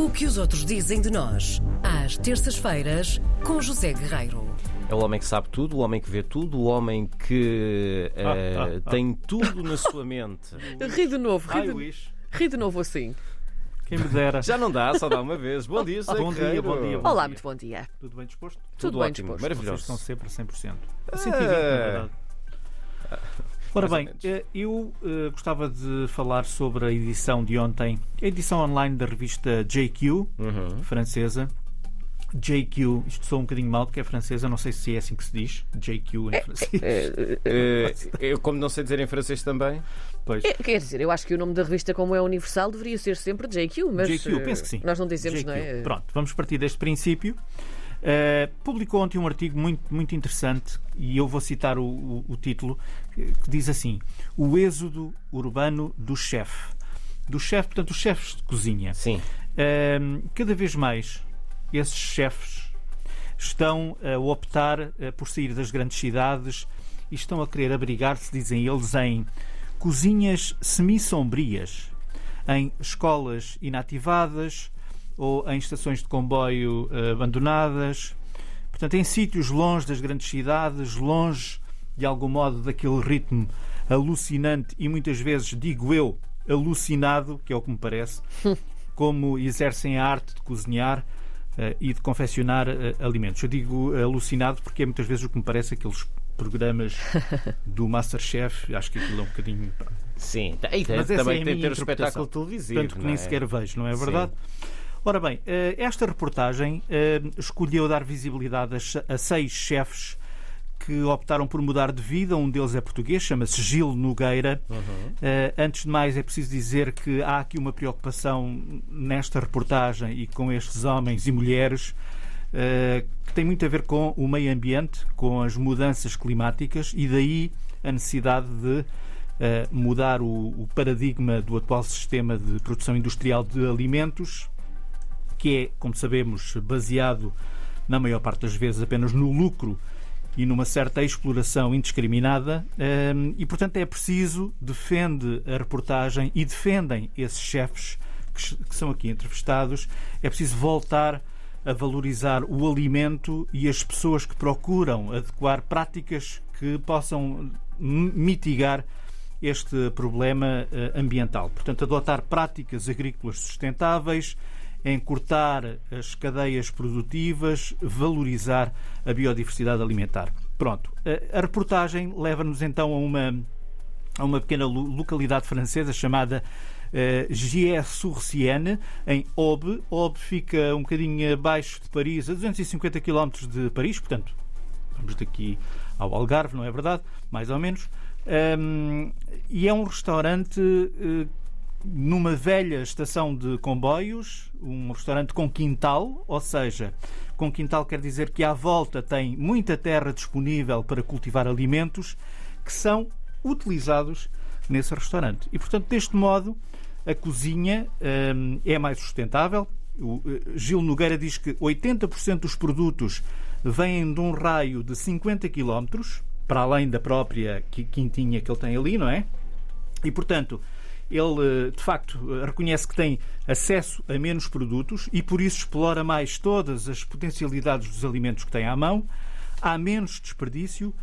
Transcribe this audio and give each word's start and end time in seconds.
O 0.00 0.08
que 0.08 0.24
os 0.24 0.38
outros 0.38 0.64
dizem 0.64 0.98
de 0.98 1.10
nós, 1.10 1.60
às 1.82 2.16
terças-feiras, 2.16 3.20
com 3.44 3.60
José 3.60 3.92
Guerreiro. 3.92 4.48
É 4.88 4.94
o 4.94 5.04
homem 5.04 5.20
que 5.20 5.26
sabe 5.26 5.50
tudo, 5.50 5.76
o 5.76 5.80
homem 5.80 6.00
que 6.00 6.08
vê 6.08 6.22
tudo, 6.22 6.58
o 6.58 6.64
homem 6.64 7.06
que 7.06 8.10
eh, 8.16 8.80
tem 8.88 9.12
tudo 9.12 9.62
na 9.62 9.76
sua 9.76 10.02
mente. 10.02 10.56
Ri 10.80 11.06
de 11.06 11.18
novo, 11.18 11.52
ri 11.52 11.58
I 11.58 11.66
de, 11.66 11.72
wish. 11.72 12.10
ri 12.32 12.48
de 12.48 12.56
novo 12.56 12.80
assim. 12.80 13.14
Quem 13.84 13.98
me 13.98 14.04
dera. 14.04 14.40
Já 14.40 14.56
não 14.56 14.70
dá, 14.70 14.98
só 14.98 15.06
dá 15.06 15.20
uma 15.20 15.36
vez. 15.36 15.66
Bom 15.66 15.84
dia, 15.84 15.96
José 15.96 16.16
Bom 16.16 16.32
dia, 16.32 16.44
Guerreiro. 16.44 16.62
bom 16.62 16.80
dia, 16.80 16.98
bom 16.98 17.10
Olá, 17.10 17.22
dia. 17.24 17.28
muito 17.28 17.42
bom 17.42 17.54
dia. 17.54 17.86
Tudo 18.00 18.16
bem 18.16 18.24
disposto? 18.24 18.56
Tudo, 18.78 18.92
Tudo 18.92 18.98
bem 19.00 19.08
ótimo, 19.10 19.26
disposto. 19.36 19.42
maravilhoso. 19.42 19.82
Vocês 19.84 19.98
estão 19.98 19.98
sempre 19.98 20.28
a 20.28 20.30
100%. 20.30 20.76
Ah. 21.08 21.14
A 21.14 21.18
120, 21.18 21.42
na 21.42 21.46
verdade. 21.58 22.10
Ora 23.74 23.88
bem, 23.88 24.08
eh, 24.24 24.44
eu 24.54 24.92
eh, 25.04 25.30
gostava 25.30 25.68
de 25.68 26.06
falar 26.08 26.44
sobre 26.44 26.86
a 26.86 26.92
edição 26.92 27.44
de 27.44 27.56
ontem, 27.58 27.98
a 28.20 28.26
edição 28.26 28.58
online 28.60 28.96
da 28.96 29.06
revista 29.06 29.64
JQ, 29.64 30.10
Uhum. 30.10 30.82
francesa. 30.82 31.48
JQ, 32.32 33.02
isto 33.08 33.26
sou 33.26 33.40
um 33.40 33.42
bocadinho 33.42 33.68
mal 33.68 33.86
porque 33.86 33.98
é 33.98 34.04
francesa, 34.04 34.48
não 34.48 34.56
sei 34.56 34.70
se 34.70 34.94
é 34.94 34.98
assim 34.98 35.16
que 35.16 35.24
se 35.24 35.32
diz. 35.32 35.64
JQ 35.74 36.16
em 36.32 36.42
francês. 36.42 36.70
Eh, 37.44 37.94
eu, 38.20 38.38
como 38.40 38.58
não 38.58 38.68
sei 38.68 38.84
dizer 38.84 39.00
em 39.00 39.06
francês 39.06 39.42
também, 39.42 39.82
Pois. 40.24 40.44
É, 40.44 40.52
quer 40.52 40.78
dizer, 40.78 41.00
eu 41.00 41.10
acho 41.10 41.26
que 41.26 41.34
o 41.34 41.38
nome 41.38 41.54
da 41.54 41.62
revista, 41.62 41.92
como 41.94 42.14
é 42.14 42.20
universal, 42.20 42.70
deveria 42.70 42.98
ser 42.98 43.16
sempre 43.16 43.48
JQ, 43.48 43.84
mas 43.92 44.08
JQ, 44.08 44.36
eh, 44.36 44.40
penso 44.40 44.62
que 44.62 44.68
sim. 44.68 44.80
nós 44.84 44.98
não 44.98 45.06
dizemos, 45.08 45.40
JQ. 45.40 45.46
não 45.50 45.54
é? 45.56 45.82
Pronto, 45.82 46.04
vamos 46.14 46.32
partir 46.32 46.58
deste 46.58 46.78
princípio. 46.78 47.34
Uh, 48.02 48.50
publicou 48.64 49.02
ontem 49.02 49.18
um 49.18 49.26
artigo 49.26 49.58
muito, 49.58 49.82
muito 49.94 50.14
interessante 50.14 50.78
e 50.96 51.18
eu 51.18 51.28
vou 51.28 51.40
citar 51.40 51.78
o, 51.78 51.84
o- 51.84 52.24
o 52.28 52.36
título 52.36 52.78
que 53.14 53.34
diz 53.48 53.68
assim: 53.68 53.98
O 54.36 54.56
êxodo 54.56 55.12
urbano 55.30 55.94
do 55.98 56.16
chefe. 56.16 56.74
Do 57.28 57.38
chefe, 57.38 57.68
portanto, 57.68 57.90
os 57.90 57.96
chefes 57.98 58.36
de 58.36 58.42
cozinha. 58.44 58.94
sim. 58.94 59.20
Um, 60.00 60.22
cada 60.34 60.54
vez 60.54 60.74
mais 60.74 61.22
esses 61.72 61.94
chefes 61.94 62.72
estão 63.36 63.96
a 64.02 64.16
optar 64.18 64.90
eh, 64.98 65.10
por 65.10 65.28
sair 65.28 65.52
das 65.54 65.70
grandes 65.70 65.98
cidades 65.98 66.66
e 67.10 67.14
estão 67.16 67.42
a 67.42 67.46
querer 67.48 67.72
abrigar-se, 67.72 68.32
dizem 68.32 68.66
eles, 68.66 68.94
em 68.94 69.26
cozinhas 69.78 70.56
semi-sombrias, 70.60 71.90
em 72.48 72.72
escolas 72.80 73.58
inativadas 73.60 74.70
ou 75.20 75.46
em 75.50 75.58
estações 75.58 75.98
de 75.98 76.08
comboio 76.08 76.88
eh, 76.90 77.10
abandonadas. 77.10 78.16
Portanto, 78.70 78.94
em 78.94 79.04
sítios 79.04 79.50
longe 79.50 79.86
das 79.86 80.00
grandes 80.00 80.26
cidades, 80.30 80.96
longe 80.96 81.60
de 81.94 82.06
algum 82.06 82.26
modo 82.28 82.62
daquele 82.62 82.98
ritmo 83.02 83.46
alucinante 83.86 84.74
e 84.78 84.88
muitas 84.88 85.20
vezes, 85.20 85.48
digo 85.48 85.92
eu, 85.92 86.18
alucinado, 86.48 87.38
que 87.44 87.52
é 87.52 87.56
o 87.56 87.60
que 87.60 87.70
me 87.70 87.76
parece, 87.76 88.22
como 88.96 89.38
exercem 89.38 89.98
a 89.98 90.06
arte 90.06 90.34
de 90.34 90.40
cozinhar 90.40 91.04
eh, 91.58 91.76
e 91.78 91.92
de 91.92 92.00
confeccionar 92.00 92.66
eh, 92.70 92.94
alimentos. 92.98 93.42
Eu 93.42 93.48
digo 93.50 93.94
alucinado 93.94 94.62
porque 94.62 94.84
é 94.84 94.86
muitas 94.86 95.06
vezes 95.06 95.24
o 95.24 95.28
que 95.28 95.36
me 95.36 95.44
parece 95.44 95.74
aqueles 95.74 96.08
programas 96.38 96.96
do 97.66 97.86
Masterchef, 97.86 98.74
acho 98.74 98.90
que 98.90 98.98
aquilo 98.98 99.20
é 99.20 99.22
um 99.24 99.26
bocadinho. 99.26 99.70
Sim, 100.16 100.56
e 100.72 100.82
tem- 100.82 100.96
Mas 100.96 101.08
também 101.08 101.42
é 101.42 101.44
tem 101.44 101.60
ter 101.60 101.70
o 101.70 101.74
espetáculo 101.74 102.26
televisivo. 102.26 102.80
Tanto 102.80 102.96
que 102.96 103.04
nem 103.04 103.12
é? 103.12 103.16
sequer 103.18 103.44
vejo, 103.46 103.78
não 103.78 103.86
é 103.86 103.94
Sim. 103.94 104.00
Ora 105.02 105.18
bem, 105.18 105.40
eh, 105.46 105.74
esta 105.78 106.04
reportagem 106.04 106.82
eh, 106.88 107.22
escolheu 107.38 107.88
dar 107.88 108.04
visibilidade 108.04 108.76
a 109.08 109.16
seis 109.16 109.50
chefes 109.50 110.18
que 110.78 111.02
optaram 111.02 111.46
por 111.46 111.62
mudar 111.62 111.90
de 111.90 112.02
vida. 112.02 112.36
Um 112.36 112.50
deles 112.50 112.74
é 112.74 112.82
português, 112.82 113.22
chama-se 113.22 113.62
Gil 113.62 113.94
Nogueira. 113.94 114.60
Uhum. 114.68 115.14
Eh, 115.22 115.54
antes 115.56 115.84
de 115.84 115.88
mais, 115.88 116.18
é 116.18 116.22
preciso 116.22 116.50
dizer 116.50 116.92
que 116.92 117.22
há 117.22 117.40
aqui 117.40 117.58
uma 117.58 117.72
preocupação 117.72 118.62
nesta 118.90 119.40
reportagem 119.40 120.20
e 120.20 120.26
com 120.26 120.52
estes 120.52 120.84
homens 120.84 121.26
e 121.26 121.32
mulheres 121.32 121.94
que 123.26 123.32
tem 123.32 123.44
muito 123.44 123.64
a 123.64 123.68
ver 123.68 123.82
com 123.82 124.12
o 124.16 124.26
meio 124.26 124.52
ambiente, 124.52 125.06
com 125.14 125.40
as 125.40 125.56
mudanças 125.56 126.16
climáticas 126.16 126.92
e 126.96 127.06
daí 127.06 127.52
a 127.84 127.92
necessidade 127.92 128.48
de 128.48 128.84
mudar 129.70 130.20
o, 130.20 130.26
o 130.26 130.68
paradigma 130.74 131.40
do 131.40 131.56
atual 131.56 131.84
sistema 131.84 132.36
de 132.36 132.58
produção 132.58 132.96
industrial 132.96 133.44
de 133.44 133.64
alimentos, 133.64 134.49
que 135.40 135.56
é, 135.56 135.70
como 135.78 135.96
sabemos, 135.96 136.54
baseado 136.62 137.32
na 137.88 137.98
maior 137.98 138.20
parte 138.20 138.42
das 138.42 138.54
vezes 138.54 138.82
apenas 138.82 139.12
no 139.14 139.32
lucro 139.32 139.80
e 140.36 140.44
numa 140.44 140.66
certa 140.66 141.02
exploração 141.02 141.74
indiscriminada, 141.74 142.64
hum, 143.16 143.34
e 143.38 143.46
portanto 143.46 143.78
é 143.78 143.86
preciso, 143.86 144.52
defende 144.60 145.42
a 145.46 145.56
reportagem 145.56 146.30
e 146.34 146.44
defendem 146.44 147.10
esses 147.16 147.40
chefes 147.40 147.98
que, 148.34 148.76
são 148.76 148.90
aqui 148.90 149.08
entrevistados, 149.08 149.88
é 150.22 150.28
preciso 150.28 150.56
voltar 150.56 151.22
a 151.64 151.72
valorizar 151.72 152.44
o 152.44 152.70
alimento 152.70 153.48
e 153.50 153.66
as 153.66 153.82
pessoas 153.82 154.26
que 154.26 154.36
procuram 154.36 155.10
adequar 155.10 155.62
práticas 155.62 156.42
que 156.58 156.78
possam 156.78 157.50
mitigar 157.78 158.84
este 159.42 159.90
problema 159.90 160.66
eh, 160.70 160.92
ambiental. 160.94 161.50
Portanto, 161.50 161.84
adotar 161.84 162.22
práticas 162.22 162.88
agrícolas 162.88 163.38
sustentáveis, 163.40 164.36
encurtar 164.84 165.78
as 165.90 166.14
cadeias 166.14 166.70
produtivas, 166.70 167.74
valorizar 167.80 168.72
a 169.04 169.12
biodiversidade 169.12 169.82
alimentar. 169.82 170.32
Pronto. 170.56 170.92
A 171.32 171.40
reportagem 171.40 172.12
leva-nos 172.16 172.62
então 172.62 172.92
a 172.92 172.98
uma, 172.98 173.34
a 174.18 174.24
uma 174.24 174.40
pequena 174.40 174.66
lo- 174.66 174.82
localidade 174.82 175.46
francesa 175.46 175.92
chamada 175.92 176.42
eh, 176.92 177.26
Gier-sur-Sienne, 177.30 178.78
em 179.06 179.24
Aube. 179.36 179.82
Aube 179.90 180.18
fica 180.18 180.74
um 180.74 180.82
bocadinho 180.82 181.32
abaixo 181.32 181.80
de 181.82 181.88
Paris, 181.88 182.28
a 182.28 182.34
250 182.34 183.00
km 183.00 183.30
de 183.50 183.70
Paris, 183.70 183.98
portanto, 183.98 184.34
vamos 184.96 185.14
daqui 185.14 185.58
ao 185.98 186.14
Algarve, 186.14 186.56
não 186.56 186.64
é 186.64 186.70
verdade? 186.70 187.02
Mais 187.30 187.50
ou 187.50 187.58
menos. 187.58 187.88
Ahm, 188.26 189.12
e 189.48 189.66
é 189.66 189.72
um 189.72 189.84
restaurante 189.84 190.60
eh, 190.60 191.26
numa 191.84 192.34
velha 192.36 192.82
estação 192.82 193.34
de 193.34 193.56
comboios, 193.58 194.50
um 194.62 194.92
restaurante 194.92 195.32
com 195.32 195.48
quintal, 195.48 196.24
ou 196.28 196.40
seja, 196.40 196.92
com 197.36 197.50
quintal 197.50 197.86
quer 197.86 198.00
dizer 198.00 198.30
que 198.30 198.44
à 198.44 198.52
volta 198.52 199.02
tem 199.02 199.36
muita 199.36 199.76
terra 199.76 200.12
disponível 200.12 200.84
para 200.84 201.02
cultivar 201.02 201.46
alimentos 201.46 202.16
que 202.64 202.72
são 202.72 203.08
utilizados 203.42 204.28
nesse 204.68 204.94
restaurante. 204.94 205.48
E 205.52 205.58
portanto, 205.58 205.86
deste 205.88 206.14
modo, 206.14 206.56
a 207.06 207.14
cozinha 207.14 207.86
hum, 208.36 208.60
é 208.64 208.78
mais 208.78 208.98
sustentável. 208.98 209.66
O 209.98 210.22
eh, 210.26 210.40
Gil 210.54 210.82
Nogueira 210.82 211.16
diz 211.16 211.38
que 211.38 211.54
80% 211.54 212.40
dos 212.40 212.54
produtos 212.54 213.22
vêm 213.64 214.12
de 214.12 214.20
um 214.20 214.32
raio 214.32 214.82
de 214.82 214.94
50 214.94 215.48
km, 215.48 216.00
para 216.46 216.60
além 216.60 216.88
da 216.88 217.00
própria 217.00 217.62
qui- 217.70 217.84
quintinha 217.84 218.40
que 218.40 218.50
ele 218.50 218.58
tem 218.58 218.76
ali, 218.76 218.98
não 218.98 219.08
é? 219.08 219.24
E, 220.04 220.10
portanto, 220.10 220.60
ele 221.10 221.68
eh, 221.68 221.70
de 221.70 221.82
facto 221.82 222.18
eh, 222.32 222.46
reconhece 222.46 222.86
que 222.86 222.94
tem 222.94 223.18
acesso 223.46 224.02
a 224.08 224.18
menos 224.18 224.48
produtos 224.48 225.08
e 225.12 225.22
por 225.22 225.40
isso 225.40 225.58
explora 225.58 226.04
mais 226.04 226.38
todas 226.38 226.88
as 226.88 227.02
potencialidades 227.02 227.88
dos 227.88 228.04
alimentos 228.04 228.44
que 228.44 228.50
tem 228.50 228.66
à 228.66 228.76
mão, 228.76 229.06
há 229.60 229.76
menos 229.76 230.20
desperdício 230.20 230.94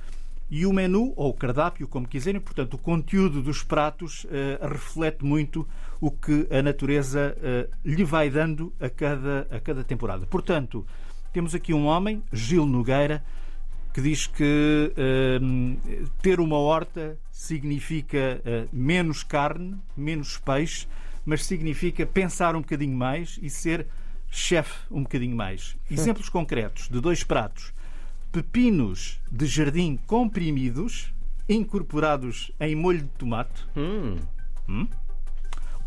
e 0.50 0.66
o 0.66 0.72
menu, 0.72 1.13
ou 1.16 1.29
o 1.29 1.34
cardápio, 1.34 1.88
como 1.88 2.07
quiserem, 2.07 2.40
portanto, 2.40 2.75
o 2.75 2.78
conteúdo 2.78 3.41
dos 3.41 3.63
pratos 3.63 4.25
eh, 4.31 4.57
reflete 4.62 5.23
muito 5.25 5.68
o 6.00 6.09
que 6.09 6.47
a 6.50 6.62
natureza 6.62 7.35
eh, 7.41 7.68
lhe 7.84 8.03
vai 8.03 8.29
dando 8.29 8.74
a 8.79 8.89
cada, 8.89 9.47
a 9.51 9.59
cada 9.59 9.84
temporada. 9.84 10.25
Portanto, 10.25 10.85
temos 11.34 11.53
aqui 11.53 11.74
um 11.74 11.85
homem, 11.85 12.24
Gil 12.31 12.66
Nogueira, 12.66 13.24
que 13.97 14.02
diz 14.02 14.28
que 14.28 14.94
hum, 15.41 15.75
ter 16.22 16.40
uma 16.40 16.59
horta 16.59 17.18
significa 17.31 18.40
eh, 18.46 18.68
menos 18.72 19.24
carne, 19.24 19.75
menos 19.97 20.38
peixe, 20.38 20.85
mas 21.25 21.44
significa 21.44 22.06
pensar 22.06 22.56
um 22.56 22.62
bocadinho 22.62 22.96
mais 22.96 23.40
e 23.41 23.50
ser 23.50 23.88
chefe 24.30 24.81
um 24.92 25.01
bocadinho 25.01 25.36
mais. 25.36 25.75
Exemplos 25.89 26.30
concretos 26.30 26.89
de 26.89 27.01
dois 27.01 27.24
pratos: 27.24 27.74
pepinos 28.31 29.19
de 29.31 29.48
jardim 29.48 29.98
comprimidos, 30.06 31.12
incorporados 31.50 32.51
em 32.60 32.75
molho 32.75 33.01
de 33.01 33.10
tomate, 33.10 33.66
Hum, 33.75 34.88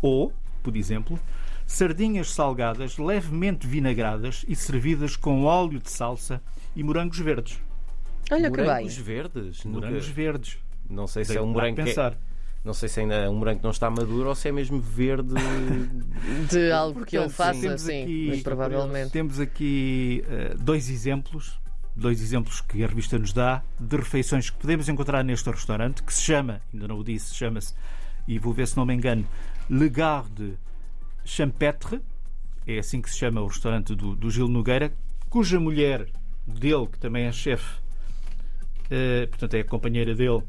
ou, 0.01 0.33
por 0.61 0.75
exemplo, 0.75 1.17
sardinhas 1.65 2.29
salgadas 2.33 2.97
levemente 2.97 3.65
vinagradas 3.65 4.43
e 4.49 4.53
servidas 4.53 5.15
com 5.15 5.45
óleo 5.45 5.79
de 5.79 5.89
salsa 5.89 6.41
e 6.75 6.83
morangos 6.83 7.17
verdes. 7.17 7.57
Olha 8.31 8.49
que 8.49 8.57
bem. 8.57 8.65
morangos 8.65 8.97
verdes. 8.97 9.63
Nunca- 9.65 9.79
Morangos 9.87 10.07
verdes. 10.07 10.57
Não 10.89 11.07
sei 11.07 11.23
se 11.25 11.37
é 11.37 11.41
um 11.41 11.47
morango 11.47 11.75
que 11.75 11.81
é- 11.81 11.85
pensar. 11.85 12.17
Não 12.63 12.73
sei 12.75 12.87
se 12.89 12.99
ainda 12.99 13.15
é 13.15 13.27
um 13.29 13.33
morango 13.35 13.57
que 13.59 13.63
não 13.63 13.71
está 13.71 13.89
maduro 13.89 14.29
ou 14.29 14.35
se 14.35 14.47
é 14.47 14.51
mesmo 14.51 14.79
verde. 14.79 15.33
De 16.49 16.71
algo 16.71 17.03
que 17.05 17.17
ele 17.17 17.25
Portanto, 17.25 17.35
faça, 17.35 17.59
temos 17.61 17.81
sim, 17.81 18.03
aqui- 18.03 18.41
provavelmente. 18.43 19.11
Temos 19.11 19.39
aqui 19.39 20.23
eh, 20.29 20.55
dois 20.59 20.89
exemplos, 20.89 21.59
dois 21.95 22.21
exemplos 22.21 22.61
que 22.61 22.83
a 22.83 22.87
revista 22.87 23.17
nos 23.17 23.33
dá 23.33 23.63
de 23.79 23.95
refeições 23.97 24.49
que 24.51 24.57
podemos 24.57 24.87
encontrar 24.89 25.23
neste 25.23 25.49
restaurante, 25.49 26.03
que 26.03 26.13
se 26.13 26.21
chama, 26.21 26.61
ainda 26.71 26.87
não 26.87 26.99
o 26.99 27.03
disse, 27.03 27.33
chama-se, 27.33 27.73
e 28.27 28.37
vou 28.37 28.53
ver 28.53 28.67
se 28.67 28.77
não 28.77 28.85
me 28.85 28.93
engano, 28.93 29.25
Le 29.69 29.89
Garde 29.89 30.53
Champêtre. 31.25 31.99
é 32.67 32.77
assim 32.77 33.01
que 33.01 33.09
se 33.09 33.17
chama 33.17 33.41
o 33.41 33.47
restaurante 33.47 33.95
do, 33.95 34.15
do 34.15 34.29
Gil 34.29 34.47
Nogueira, 34.47 34.93
cuja 35.29 35.59
mulher 35.59 36.07
dele, 36.45 36.85
que 36.87 36.99
também 36.99 37.25
é 37.25 37.31
chefe, 37.31 37.79
eh, 38.91 39.25
portanto 39.27 39.53
é 39.55 39.61
a 39.61 39.63
companheira 39.63 40.13
dele, 40.13 40.43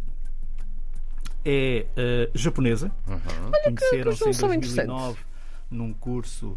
é 1.44 1.86
eh, 1.96 2.30
japonesa. 2.34 2.90
Conheceram-se 3.64 4.22
em 4.22 4.24
conjunção 4.26 4.48
2009 4.48 5.18
num 5.70 5.94
curso 5.94 6.56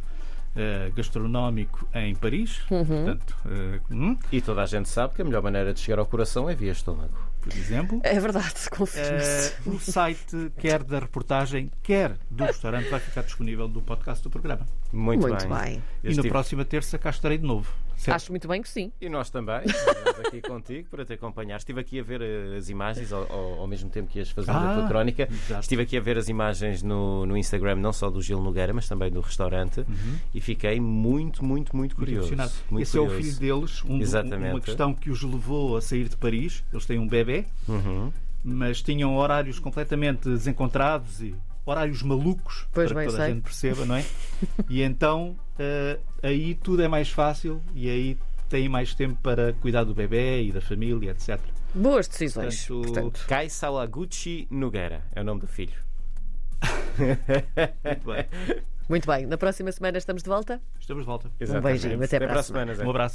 eh, 0.56 0.92
gastronómico 0.96 1.88
em 1.94 2.14
Paris. 2.16 2.60
Portanto, 3.06 3.38
eh, 3.46 3.80
hum, 3.92 4.18
E 4.32 4.42
toda 4.42 4.62
a 4.62 4.66
gente 4.66 4.90
sabe 4.90 5.14
que 5.16 5.22
a 5.22 5.26
melhor 5.26 5.42
maneira 5.42 5.74
de 5.74 5.80
chegar 5.80 6.00
ao 6.00 6.06
coração 6.06 6.50
é 6.50 6.56
via 6.56 6.72
estômago. 6.72 7.14
Por 7.46 7.58
exemplo. 7.58 8.00
É 8.04 8.20
verdade, 8.20 8.54
confirma-se. 8.76 9.54
Eh, 9.54 9.70
o 9.70 9.80
site, 9.80 10.52
quer 10.58 10.84
da 10.84 11.00
reportagem, 11.00 11.72
quer 11.84 12.18
do 12.30 12.44
restaurante, 12.44 12.90
vai 12.90 13.00
ficar 13.00 13.22
disponível 13.24 13.68
no 13.68 13.82
podcast 13.82 14.24
do 14.24 14.30
programa. 14.30 14.66
Muito, 14.92 15.28
Muito 15.28 15.48
bem. 15.48 15.76
Eu 15.76 15.82
E 16.04 16.06
na 16.06 16.10
estive- 16.12 16.30
próxima 16.30 16.66
terça 16.66 16.98
cá 16.98 17.10
estarei 17.10 17.38
de 17.38 17.46
novo. 17.46 17.72
Certo? 17.98 18.16
Acho 18.18 18.32
muito 18.34 18.46
bem 18.46 18.62
que 18.62 18.68
sim. 18.68 18.92
E 19.00 19.08
nós 19.08 19.30
também, 19.30 19.62
estamos 19.66 20.20
aqui 20.28 20.42
contigo 20.42 20.90
para 20.90 21.06
te 21.06 21.14
acompanhar. 21.14 21.56
Estive 21.56 21.80
aqui 21.80 21.98
a 21.98 22.04
ver 22.04 22.22
eh, 22.22 22.58
as 22.58 22.68
imagens 22.68 23.14
ao, 23.14 23.24
ao- 23.32 23.60
ao 23.62 23.68
mesmo 23.68 23.90
tempo 23.90 24.10
que 24.10 24.20
ias 24.20 24.30
fazendo 24.30 24.58
a 24.58 24.74
tua 24.74 24.86
Ah, 24.86 24.88
crónica. 24.88 25.30
exato. 25.32 25.62
Estive 25.62 25.84
aqui 25.84 25.96
a 25.98 26.02
ver 26.02 26.18
as 26.18 26.28
imagens 26.28 26.84
no, 26.84 27.26
no 27.26 27.38
Instagram, 27.38 27.76
não 27.78 27.94
só 27.94 28.10
do 28.10 28.22
Gil 28.22 28.42
Nogueira, 28.42 28.74
mas 28.74 28.86
também 28.90 29.10
do 29.10 29.22
restaurante. 29.22 29.86
E 30.34 30.42
fiquei 30.42 30.78
muito, 30.80 31.44
muito, 31.44 31.74
muito 31.74 31.74
Uhum. 31.74 31.80
Muito 31.86 31.96
curioso. 31.96 32.36
Muito 32.70 32.84
Esse 32.84 32.98
é 32.98 33.00
o 33.02 33.06
curioso. 33.06 33.24
filho 33.28 33.40
deles, 33.40 33.84
um- 33.86 34.02
Exatamente. 34.02 34.52
uma 34.52 34.62
questão 34.62 34.94
que 34.94 35.10
os 35.10 35.22
levou 35.24 35.78
a 35.78 35.82
sair 35.82 36.10
de 36.10 36.18
Paris. 36.18 36.64
Eles 36.74 36.86
têm 36.86 37.00
um 37.00 37.08
bebê, 37.08 37.35
Uhum. 37.68 38.12
mas 38.44 38.82
tinham 38.82 39.16
horários 39.16 39.58
completamente 39.60 40.30
desencontrados 40.30 41.22
e 41.22 41.36
horários 41.66 42.04
malucos, 42.04 42.68
Pois 42.72 42.92
para 42.92 43.00
bem, 43.02 43.08
que 43.08 43.12
toda 43.12 43.24
a 43.24 43.26
sei. 43.26 43.34
gente 43.36 43.44
perceba, 43.44 43.86
não 43.86 43.96
é? 43.96 44.06
e 44.70 44.82
então 44.84 45.36
eh, 45.58 45.98
aí 46.22 46.54
tudo 46.56 46.84
é 46.84 46.88
mais 46.88 47.10
fácil 47.10 47.60
e 47.74 47.90
aí 47.90 48.18
têm 48.48 48.70
mais 48.70 48.94
tempo 48.94 49.18
para 49.24 49.54
cuidar 49.54 49.84
do 49.84 49.96
bebê 49.96 50.44
e 50.44 50.52
da 50.52 50.62
família, 50.62 51.10
etc. 51.12 51.40
Boas 51.74 52.08
decisões. 52.08 52.68
Portanto, 52.68 52.94
Portanto, 52.94 53.26
Kai 53.28 53.50
Sawaguchi 53.50 54.48
Nogueira 54.52 55.02
é 55.16 55.22
o 55.22 55.24
nome 55.24 55.42
do 55.42 55.48
filho. 55.48 55.74
Muito 57.84 58.06
bem. 58.12 58.26
muito 58.88 59.08
bem. 59.08 59.26
Na 59.26 59.38
próxima 59.38 59.72
semana 59.72 59.98
estamos 59.98 60.24
de 60.24 60.30
volta. 60.30 60.62
Estamos 60.80 61.04
de 61.04 61.08
volta. 61.08 61.30
beijinho, 61.62 62.02
até 62.04 62.18
para 62.20 62.28
a 62.28 62.30
para 62.30 62.40
a 62.40 62.44
semana. 62.44 62.72
semana. 62.74 62.88
Um 62.88 62.90
abraço. 62.92 63.14